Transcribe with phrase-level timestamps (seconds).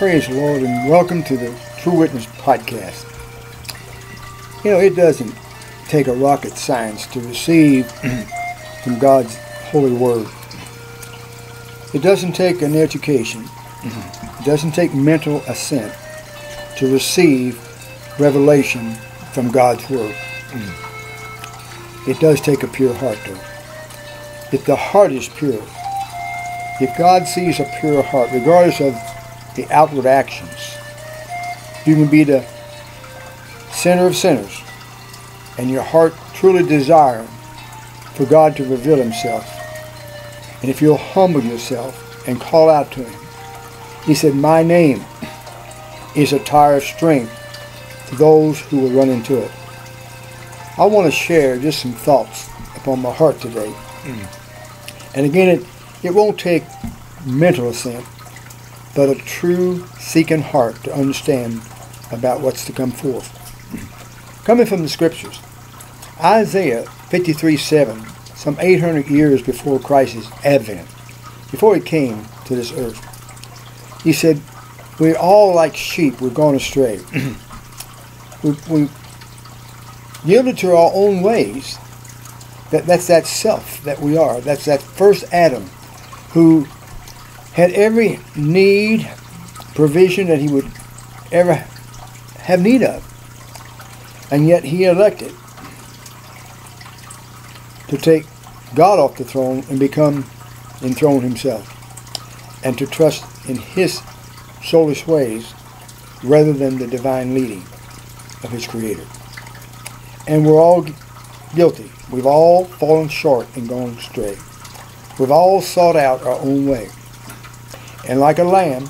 [0.00, 3.04] Praise the Lord and welcome to the True Witness Podcast.
[4.64, 5.34] You know, it doesn't
[5.88, 7.84] take a rocket science to receive
[8.82, 9.36] from God's
[9.70, 10.26] holy word.
[11.92, 13.44] It doesn't take an education.
[13.84, 15.92] It doesn't take mental assent
[16.78, 17.60] to receive
[18.18, 18.94] revelation
[19.34, 20.16] from God's word.
[22.08, 23.40] It does take a pure heart though.
[24.50, 25.62] If the heart is pure,
[26.80, 28.94] if God sees a pure heart, regardless of
[29.56, 30.76] the outward actions,
[31.86, 32.44] you can be the
[33.72, 34.62] sinner of sinners,
[35.58, 37.24] and your heart truly desire
[38.14, 39.46] for God to reveal himself.
[40.60, 43.20] And if you'll humble yourself and call out to him,
[44.04, 45.02] he said, My name
[46.14, 47.34] is a tire of strength
[48.08, 49.50] to those who will run into it.
[50.76, 53.72] I want to share just some thoughts upon my heart today.
[54.02, 55.14] Mm.
[55.14, 55.66] And again, it,
[56.02, 56.64] it won't take
[57.26, 58.04] mental assent,
[58.94, 61.60] but a true seeking heart to understand
[62.12, 63.36] about what's to come forth.
[64.44, 65.40] Coming from the scriptures,
[66.22, 70.88] Isaiah 53 7, some 800 years before Christ's advent,
[71.50, 74.40] before he came to this earth, he said,
[74.98, 77.00] We're all like sheep, we're gone astray.
[78.42, 78.88] we, we
[80.24, 81.78] yielded to our own ways.
[82.70, 84.40] That, that's that self that we are.
[84.40, 85.64] That's that first Adam
[86.30, 86.66] who
[87.52, 89.08] had every need,
[89.74, 90.70] provision that he would
[91.32, 91.54] ever
[92.38, 93.06] have need of.
[94.30, 95.32] And yet he elected
[97.88, 98.24] to take
[98.74, 100.24] God off the throne and become
[100.82, 101.76] enthroned himself.
[102.64, 104.00] And to trust in his
[104.60, 105.52] soulish ways
[106.22, 107.62] rather than the divine leading
[108.42, 109.06] of his creator.
[110.28, 110.86] And we're all
[111.54, 111.90] guilty.
[112.12, 114.36] We've all fallen short and gone astray.
[115.18, 116.88] We've all sought out our own way.
[118.08, 118.88] And like a lamb,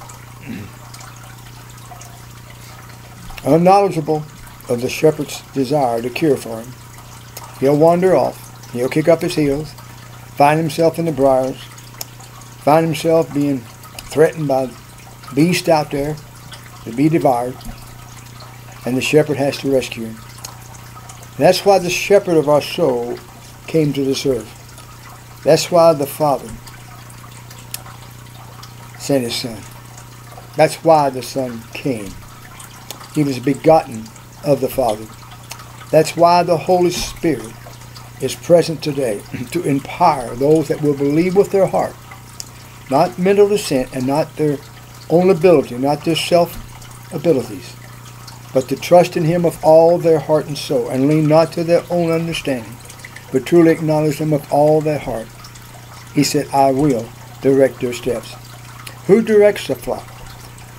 [3.44, 4.24] unknowledgeable
[4.68, 6.72] of the shepherd's desire to care for him,
[7.58, 8.70] he'll wander off.
[8.72, 9.72] He'll kick up his heels,
[10.36, 11.60] find himself in the briars,
[12.62, 14.70] find himself being threatened by
[15.34, 16.16] beasts out there
[16.84, 17.56] to be devoured,
[18.86, 20.16] and the shepherd has to rescue him.
[21.36, 23.18] That's why the shepherd of our soul
[23.66, 25.42] came to this earth.
[25.42, 26.48] That's why the Father
[29.00, 29.60] sent his Son.
[30.56, 32.10] That's why the Son came.
[33.14, 34.04] He was begotten
[34.44, 35.06] of the Father.
[35.90, 37.52] That's why the Holy Spirit
[38.20, 41.96] is present today to empower those that will believe with their heart,
[42.90, 44.58] not mental assent and not their
[45.08, 46.54] own ability, not their self
[47.12, 47.74] abilities,
[48.52, 51.64] but to trust in Him with all their heart and soul, and lean not to
[51.64, 52.76] their own understanding,
[53.32, 55.26] but truly acknowledge Him with all their heart.
[56.14, 57.08] He said, I will
[57.40, 58.34] direct their steps.
[59.10, 60.06] Who directs the flock?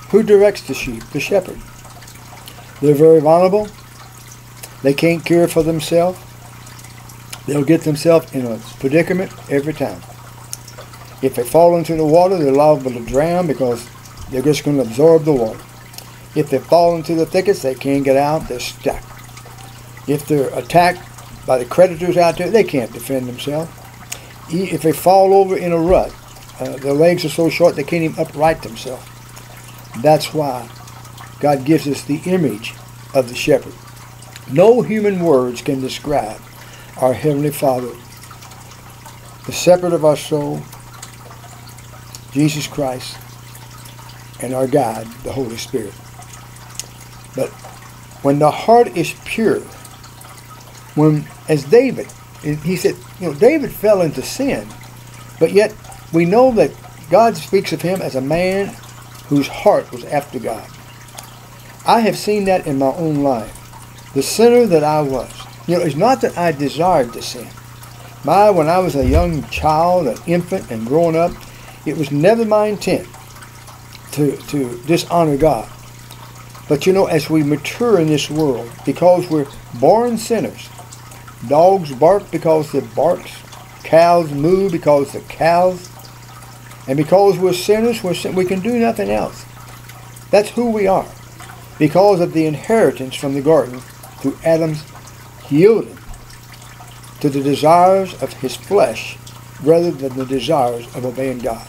[0.08, 1.04] Who directs the sheep?
[1.10, 1.58] The shepherd.
[2.80, 3.68] They're very vulnerable.
[4.82, 6.18] They can't care for themselves.
[7.46, 10.00] They'll get themselves in a predicament every time.
[11.20, 13.86] If they fall into the water, they're liable to drown because
[14.30, 15.60] they're just going to absorb the water.
[16.34, 19.02] If they fall into the thickets, they can't get out, they're stuck.
[20.08, 21.06] If they're attacked
[21.46, 23.70] by the creditors out there, they can't defend themselves.
[24.48, 26.14] If they fall over in a rut,
[26.60, 29.06] uh, their legs are so short they can't even upright themselves.
[30.02, 30.68] That's why
[31.40, 32.74] God gives us the image
[33.14, 33.74] of the shepherd.
[34.50, 36.40] No human words can describe
[37.00, 37.92] our Heavenly Father,
[39.46, 40.60] the shepherd of our soul,
[42.32, 43.16] Jesus Christ,
[44.42, 45.94] and our God, the Holy Spirit.
[47.34, 47.48] But
[48.22, 49.60] when the heart is pure,
[50.94, 52.06] when, as David,
[52.42, 54.68] he said, you know, David fell into sin,
[55.38, 55.74] but yet
[56.12, 56.72] we know that
[57.10, 58.74] God speaks of him as a man
[59.26, 60.68] whose heart was after God.
[61.86, 63.58] I have seen that in my own life.
[64.14, 65.32] The sinner that I was.
[65.66, 67.48] You know, it's not that I desired to sin.
[68.24, 71.32] My, when I was a young child, an infant, and growing up,
[71.86, 73.08] it was never my intent
[74.12, 75.68] to, to dishonor God.
[76.68, 79.48] But you know, as we mature in this world, because we're
[79.80, 80.68] born sinners,
[81.48, 83.32] dogs bark because they barks,
[83.82, 85.90] cows moo because the cows,
[86.86, 89.44] and because we're sinners, we're sin- we can do nothing else.
[90.30, 91.06] That's who we are,
[91.78, 93.80] because of the inheritance from the garden
[94.20, 94.84] through Adam's
[95.50, 95.98] yielding
[97.20, 99.16] to the desires of his flesh
[99.62, 101.66] rather than the desires of obeying God.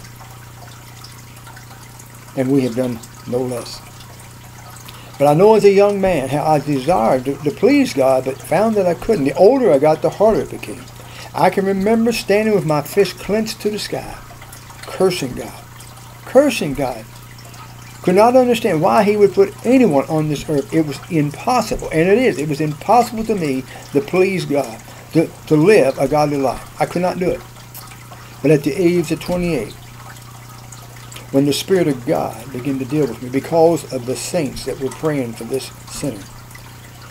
[2.35, 3.79] And we have done no less.
[5.19, 8.37] But I know as a young man how I desired to, to please God, but
[8.37, 9.25] found that I couldn't.
[9.25, 10.83] The older I got, the harder it became.
[11.35, 14.17] I can remember standing with my fist clenched to the sky,
[14.93, 15.63] cursing God.
[16.25, 17.03] Cursing God.
[18.03, 20.71] Could not understand why he would put anyone on this earth.
[20.73, 21.89] It was impossible.
[21.91, 22.37] And it is.
[22.37, 24.79] It was impossible to me to please God,
[25.13, 26.79] to, to live a godly life.
[26.79, 27.41] I could not do it.
[28.41, 29.73] But at the age of 28,
[31.31, 34.79] when the Spirit of God began to deal with me because of the saints that
[34.79, 36.23] were praying for this sinner,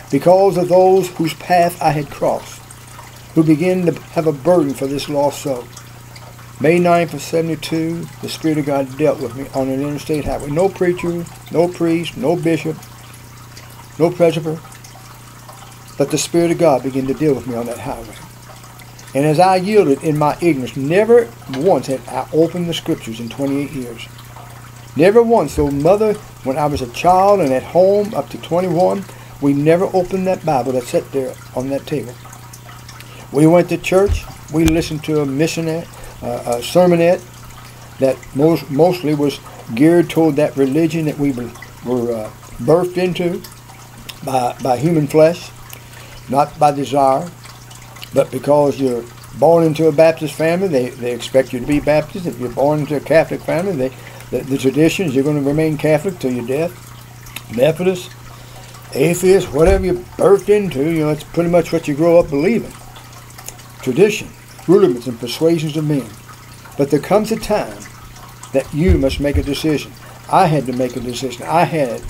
[0.09, 2.61] because of those whose path I had crossed,
[3.33, 5.65] who began to have a burden for this lost soul.
[6.61, 10.49] May 9th of 72, the Spirit of God dealt with me on an interstate highway.
[10.49, 12.77] No preacher, no priest, no bishop,
[13.99, 14.59] no presbyter,
[15.97, 18.15] but the Spirit of God began to deal with me on that highway.
[19.15, 23.29] And as I yielded in my ignorance, never once had I opened the scriptures in
[23.29, 24.07] 28 years.
[24.95, 26.13] Never once, though mother,
[26.43, 29.03] when I was a child and at home up to 21,
[29.41, 32.13] we never opened that Bible that sat there on that table.
[33.31, 34.23] We went to church.
[34.53, 35.85] We listened to a missionary,
[36.23, 37.21] uh, a sermonette
[37.99, 39.39] that most, mostly was
[39.75, 41.51] geared toward that religion that we were,
[41.85, 43.41] were uh, birthed into
[44.25, 45.51] by, by human flesh,
[46.29, 47.29] not by desire,
[48.13, 49.03] but because you're
[49.39, 52.25] born into a Baptist family, they, they expect you to be Baptist.
[52.25, 53.91] If you're born into a Catholic family, they,
[54.31, 56.71] the, the traditions, you're going to remain Catholic till your death.
[57.55, 58.11] Methodist,
[58.93, 62.71] atheist, whatever you're birthed into, you know, it's pretty much what you grow up believing.
[63.81, 64.29] Tradition,
[64.67, 66.09] rudiments, and persuasions of men.
[66.77, 67.81] But there comes a time
[68.53, 69.91] that you must make a decision.
[70.31, 71.43] I had to make a decision.
[71.43, 72.01] I had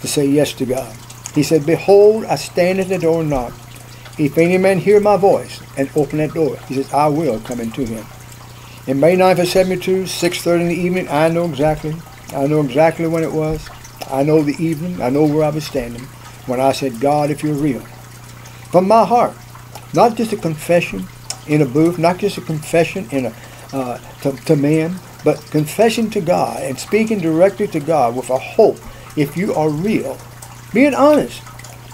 [0.00, 0.94] to say yes to God.
[1.34, 3.52] He said, Behold, I stand at the door and knock.
[4.18, 7.60] If any man hear my voice and open that door, he says, I will come
[7.60, 8.04] into him.
[8.86, 11.94] In May 9th of 72, 6.30 in the evening, I know exactly.
[12.32, 13.68] I know exactly when it was.
[14.08, 15.00] I know the evening.
[15.00, 16.02] I know where I was standing
[16.46, 17.80] when I said, God, if you're real.
[18.70, 19.34] From my heart.
[19.94, 21.06] Not just a confession
[21.46, 23.34] in a booth, not just a confession in a,
[23.72, 28.38] uh, to, to man, but confession to God and speaking directly to God with a
[28.38, 28.78] hope.
[29.16, 30.18] If you are real,
[30.72, 31.42] being honest,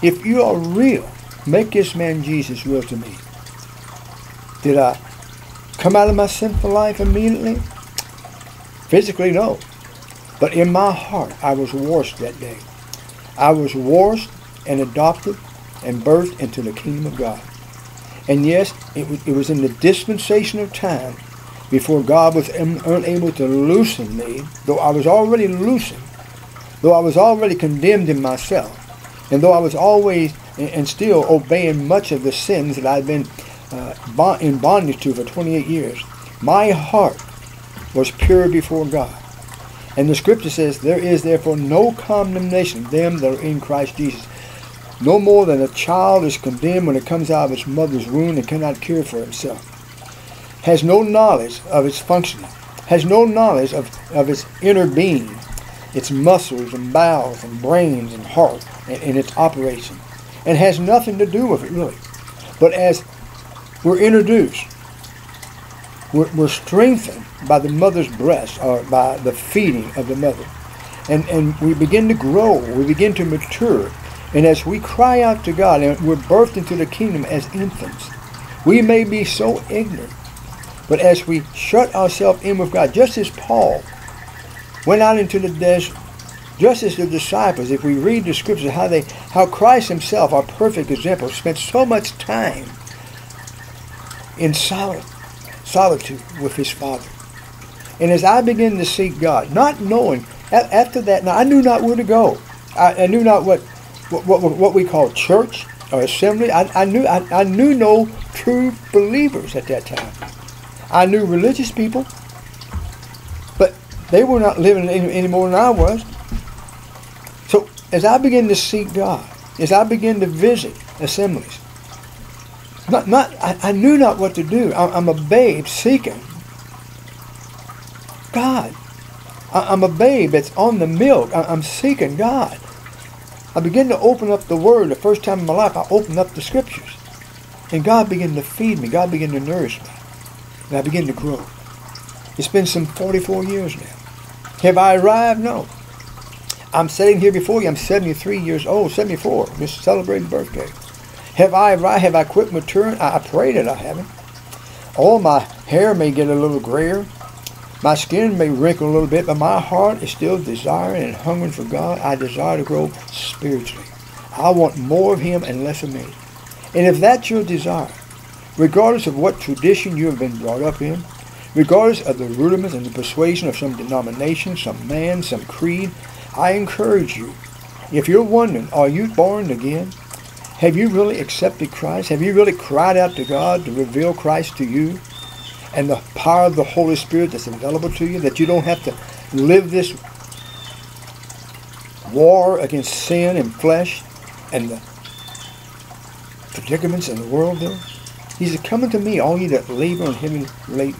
[0.01, 1.09] if you are real,
[1.47, 3.15] Make this man Jesus real to me.
[4.61, 4.99] Did I
[5.79, 7.55] come out of my sinful life immediately?
[8.89, 9.57] Physically, no.
[10.39, 12.57] But in my heart, I was washed that day.
[13.39, 14.29] I was washed
[14.67, 15.35] and adopted
[15.83, 17.41] and birthed into the kingdom of God.
[18.27, 21.15] And yes, it was, it was in the dispensation of time
[21.69, 26.03] before God was unable to loosen me, though I was already loosened,
[26.81, 28.77] though I was already condemned in myself,
[29.31, 33.25] and though I was always and still obeying much of the sins that I've been
[33.71, 36.03] uh, in bondage to for 28 years,
[36.41, 37.17] my heart
[37.95, 39.15] was pure before God.
[39.97, 44.27] And the scripture says, There is therefore no condemnation them that are in Christ Jesus.
[45.01, 48.37] No more than a child is condemned when it comes out of its mother's womb
[48.37, 49.67] and cannot care for itself.
[50.63, 52.49] Has no knowledge of its functioning.
[52.87, 55.35] Has no knowledge of, of its inner being,
[55.93, 59.97] its muscles and bowels and brains and heart and, and its operation
[60.45, 61.95] and has nothing to do with it really.
[62.59, 63.03] But as
[63.83, 64.65] we're introduced,
[66.13, 70.45] we're, we're strengthened by the mother's breast or by the feeding of the mother.
[71.09, 73.91] And, and we begin to grow, we begin to mature.
[74.33, 78.09] And as we cry out to God and we're birthed into the kingdom as infants,
[78.65, 80.13] we may be so ignorant.
[80.87, 83.83] But as we shut ourselves in with God, just as Paul
[84.85, 85.97] went out into the desert
[86.61, 90.43] just as the disciples, if we read the scriptures, how they, how Christ Himself, our
[90.43, 92.67] perfect example, spent so much time
[94.37, 95.03] in solitude,
[95.63, 97.09] solitude with His Father.
[97.99, 101.81] And as I began to seek God, not knowing, after that, now I knew not
[101.81, 102.37] where to go.
[102.77, 103.59] I, I knew not what,
[104.11, 106.51] what, what, what we call church or assembly.
[106.51, 110.13] I, I knew I, I knew no true believers at that time.
[110.91, 112.05] I knew religious people,
[113.57, 113.73] but
[114.11, 116.03] they were not living any, any more than I was
[117.47, 119.27] So as I begin to seek God,
[119.59, 121.59] as I begin to visit assemblies,
[122.89, 124.73] not, not, I, I knew not what to do.
[124.73, 126.19] I, am a babe seeking
[128.33, 128.73] God.
[129.53, 131.35] I, am a babe that's on the milk.
[131.35, 132.57] I, I'm seeking God.
[133.53, 134.89] I begin to open up the Word.
[134.89, 136.97] The first time in my life, I opened up the Scriptures.
[137.71, 138.87] And God began to feed me.
[138.87, 139.89] God began to nourish me.
[140.69, 141.45] And I began to grow.
[142.37, 143.95] It's been some 44 years now.
[144.61, 145.41] Have I arrived?
[145.41, 145.67] No.
[146.73, 147.67] I'm sitting here before you.
[147.67, 150.69] I'm 73 years old, 74, just celebrating birthday.
[151.35, 152.03] Have I arrived?
[152.03, 152.99] Have I quit maturing?
[152.99, 154.07] I, I pray that I haven't.
[154.97, 157.05] All my hair may get a little grayer.
[157.83, 161.51] My skin may wrinkle a little bit, but my heart is still desiring and hungering
[161.51, 161.97] for God.
[161.97, 163.87] I desire to grow spiritually.
[164.37, 166.05] I want more of Him and less of me.
[166.75, 167.91] And if that's your desire,
[168.55, 171.03] regardless of what tradition you have been brought up in,
[171.55, 175.89] regardless of the rudiments and the persuasion of some denomination, some man, some creed,
[176.37, 177.33] I encourage you,
[177.91, 179.91] if you're wondering, are you born again?
[180.59, 182.09] Have you really accepted Christ?
[182.09, 184.99] Have you really cried out to God to reveal Christ to you?
[185.73, 188.83] And the power of the Holy Spirit that's available to you, that you don't have
[188.83, 188.93] to
[189.33, 189.93] live this
[192.11, 194.03] war against sin and flesh
[194.51, 194.81] and the
[196.53, 197.77] predicaments in the world there?
[198.37, 200.99] He said, Come unto me, all ye that labor and heavy laden.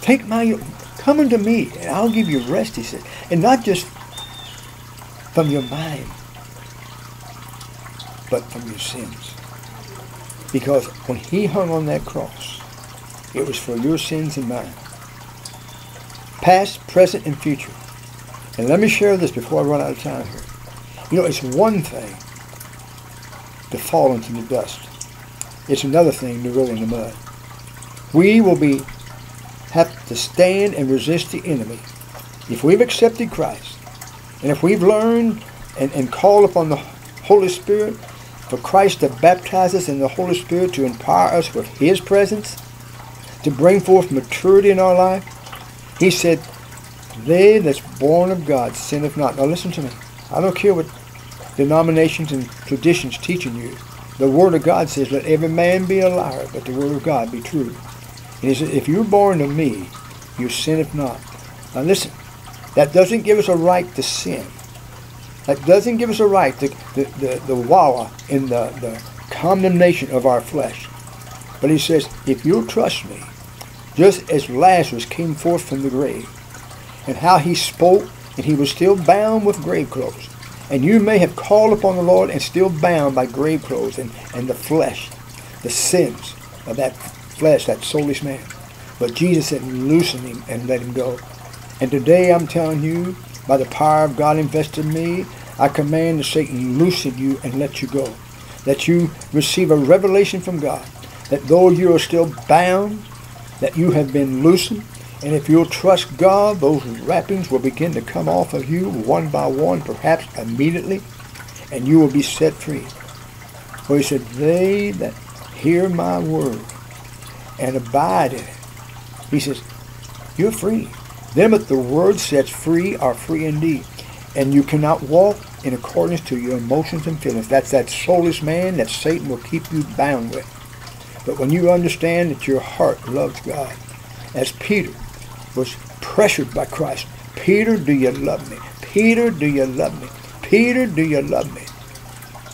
[0.00, 0.58] Take my
[0.98, 3.02] come unto me, and I'll give you rest, he said.
[3.30, 3.86] And not just
[5.32, 6.06] from your mind,
[8.30, 9.32] but from your sins.
[10.52, 12.60] Because when he hung on that cross,
[13.34, 14.72] it was for your sins and mine.
[16.42, 17.72] Past, present, and future.
[18.58, 20.40] And let me share this before I run out of time here.
[21.10, 22.08] You know, it's one thing
[23.70, 24.80] to fall into the dust.
[25.68, 27.14] It's another thing to roll in the mud.
[28.14, 28.80] We will be
[29.72, 31.78] have to stand and resist the enemy
[32.48, 33.76] if we've accepted Christ
[34.42, 35.42] and if we've learned
[35.78, 37.94] and, and called upon the Holy Spirit
[38.48, 42.56] for Christ to baptize us in the Holy Spirit to empower us with His presence,
[43.46, 45.24] to bring forth maturity in our life.
[46.00, 46.40] He said,
[47.18, 49.36] They that's born of God sinneth not.
[49.36, 49.90] Now listen to me.
[50.32, 50.86] I don't care what
[51.56, 53.76] denominations and traditions teaching you.
[54.18, 57.04] The Word of God says, Let every man be a liar, but the Word of
[57.04, 57.68] God be true.
[57.68, 59.88] And he says, If you're born of me,
[60.40, 61.20] you sinneth not.
[61.72, 62.10] Now listen,
[62.74, 64.44] that doesn't give us a right to sin.
[65.44, 69.00] That doesn't give us a right to the, the, the wallow in the, the
[69.30, 70.88] condemnation of our flesh.
[71.60, 73.22] But he says, if you'll trust me,
[73.96, 76.28] just as Lazarus came forth from the grave,
[77.08, 80.28] and how he spoke, and he was still bound with grave clothes,
[80.70, 84.10] and you may have called upon the Lord and still bound by grave clothes and,
[84.34, 85.10] and the flesh,
[85.62, 86.34] the sins
[86.66, 88.44] of that flesh, that soulless man.
[88.98, 91.18] But Jesus said, loosen him and let him go.
[91.80, 93.14] And today I'm telling you,
[93.46, 95.26] by the power of God invested in me,
[95.58, 98.12] I command the Satan, loosen you and let you go.
[98.64, 100.84] That you receive a revelation from God.
[101.30, 103.02] That though you are still bound,
[103.60, 104.84] that you have been loosened.
[105.22, 109.28] And if you'll trust God, those wrappings will begin to come off of you one
[109.30, 111.00] by one, perhaps immediately,
[111.72, 112.84] and you will be set free.
[113.84, 115.14] For he said, They that
[115.54, 116.60] hear my word
[117.58, 118.56] and abide in it.
[119.30, 119.62] He says,
[120.36, 120.88] You're free.
[121.34, 123.84] Them that the word sets free are free indeed.
[124.34, 127.48] And you cannot walk in accordance to your emotions and feelings.
[127.48, 130.55] That's that soulless man that Satan will keep you bound with.
[131.26, 133.74] But when you understand that your heart loves God,
[134.34, 134.92] as Peter
[135.56, 138.58] was pressured by Christ, Peter, do you love me?
[138.80, 140.08] Peter, do you love me?
[140.42, 141.62] Peter, do you love me?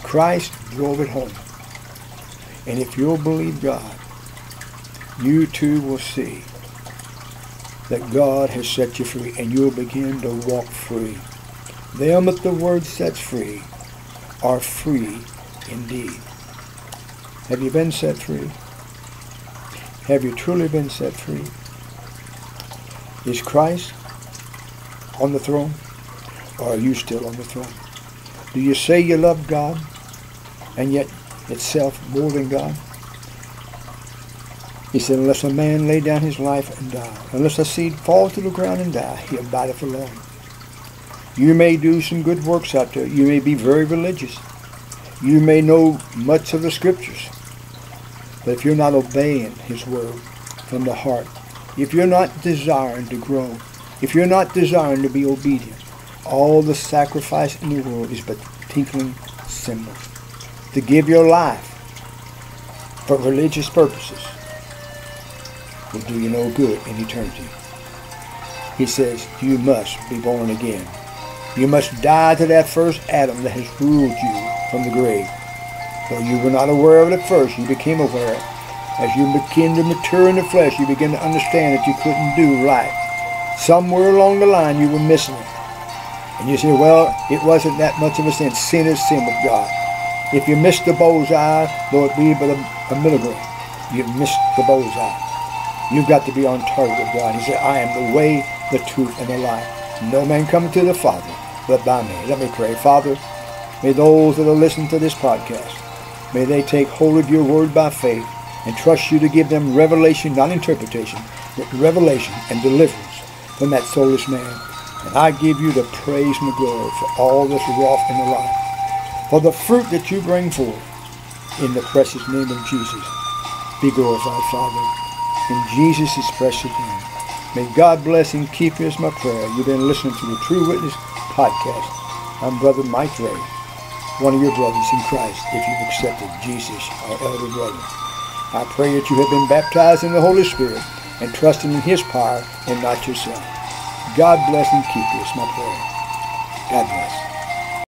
[0.02, 1.30] Christ drove it home.
[2.66, 3.94] And if you'll believe God,
[5.20, 6.42] you too will see
[7.90, 11.18] that God has set you free and you'll begin to walk free.
[11.94, 13.62] Them that the word sets free
[14.42, 15.18] are free
[15.70, 16.18] indeed.
[17.48, 18.50] Have you been set free?
[20.06, 21.44] Have you truly been set free?
[23.30, 23.92] Is Christ
[25.20, 25.72] on the throne
[26.58, 27.72] or are you still on the throne?
[28.52, 29.80] Do you say you love God
[30.76, 31.08] and yet
[31.48, 32.74] itself more than God?
[34.92, 38.28] He said, unless a man lay down his life and die, unless a seed fall
[38.30, 40.10] to the ground and die, he abideth alone.
[41.34, 43.06] You may do some good works out there.
[43.06, 44.38] You may be very religious.
[45.22, 47.28] You may know much of the scriptures.
[48.44, 50.14] But if you're not obeying his word
[50.66, 51.28] from the heart,
[51.78, 53.56] if you're not desiring to grow,
[54.00, 55.80] if you're not desiring to be obedient,
[56.26, 58.36] all the sacrifice in the world is but
[58.68, 59.14] tinkling
[59.46, 60.08] cymbals.
[60.72, 61.68] To give your life
[63.06, 64.26] for religious purposes
[65.92, 67.44] will do you no good in eternity.
[68.76, 70.84] He says, you must be born again.
[71.56, 75.28] You must die to that first Adam that has ruled you from the grave.
[76.08, 78.32] Though you were not aware of it at first, you became aware.
[78.32, 78.52] of it.
[79.04, 82.34] As you begin to mature in the flesh, you begin to understand that you couldn't
[82.34, 82.90] do right.
[83.58, 85.46] Somewhere along the line, you were missing it.
[86.40, 88.50] And you say, well, it wasn't that much of a sin.
[88.52, 89.68] Sin is sin with God.
[90.32, 92.56] If you missed the bullseye, though it be but a,
[92.90, 93.36] a milligram,
[93.92, 95.20] you missed the bullseye.
[95.92, 97.34] You've got to be on target with God.
[97.36, 99.68] He said, I am the way, the truth, and the life.
[100.10, 101.32] No man coming to the Father
[101.68, 102.26] but by me.
[102.26, 102.74] Let me pray.
[102.74, 103.16] Father,
[103.82, 105.74] may those that are listening to this podcast,
[106.34, 108.26] may they take hold of your word by faith
[108.66, 111.18] and trust you to give them revelation, not interpretation,
[111.56, 113.18] but revelation and deliverance
[113.58, 114.60] from that soulless man.
[115.06, 118.30] And I give you the praise and the glory for all that's wrought in the
[118.30, 120.78] life, for the fruit that you bring forth
[121.60, 123.04] in the precious name of Jesus.
[123.82, 124.84] Be glorified, Father.
[125.50, 127.02] In Jesus' precious name.
[127.54, 129.46] May God bless and keep you is my prayer.
[129.56, 130.94] You've been listening to the True Witness
[131.34, 132.02] podcast.
[132.40, 133.36] I'm Brother Mike Ray,
[134.20, 137.80] one of your brothers in Christ, if you've accepted Jesus, our elder brother.
[138.52, 140.82] I pray that you have been baptized in the Holy Spirit
[141.20, 143.42] and trusting in His power and not yourself.
[144.16, 145.92] God bless and keep you my prayer.
[146.70, 147.31] God bless.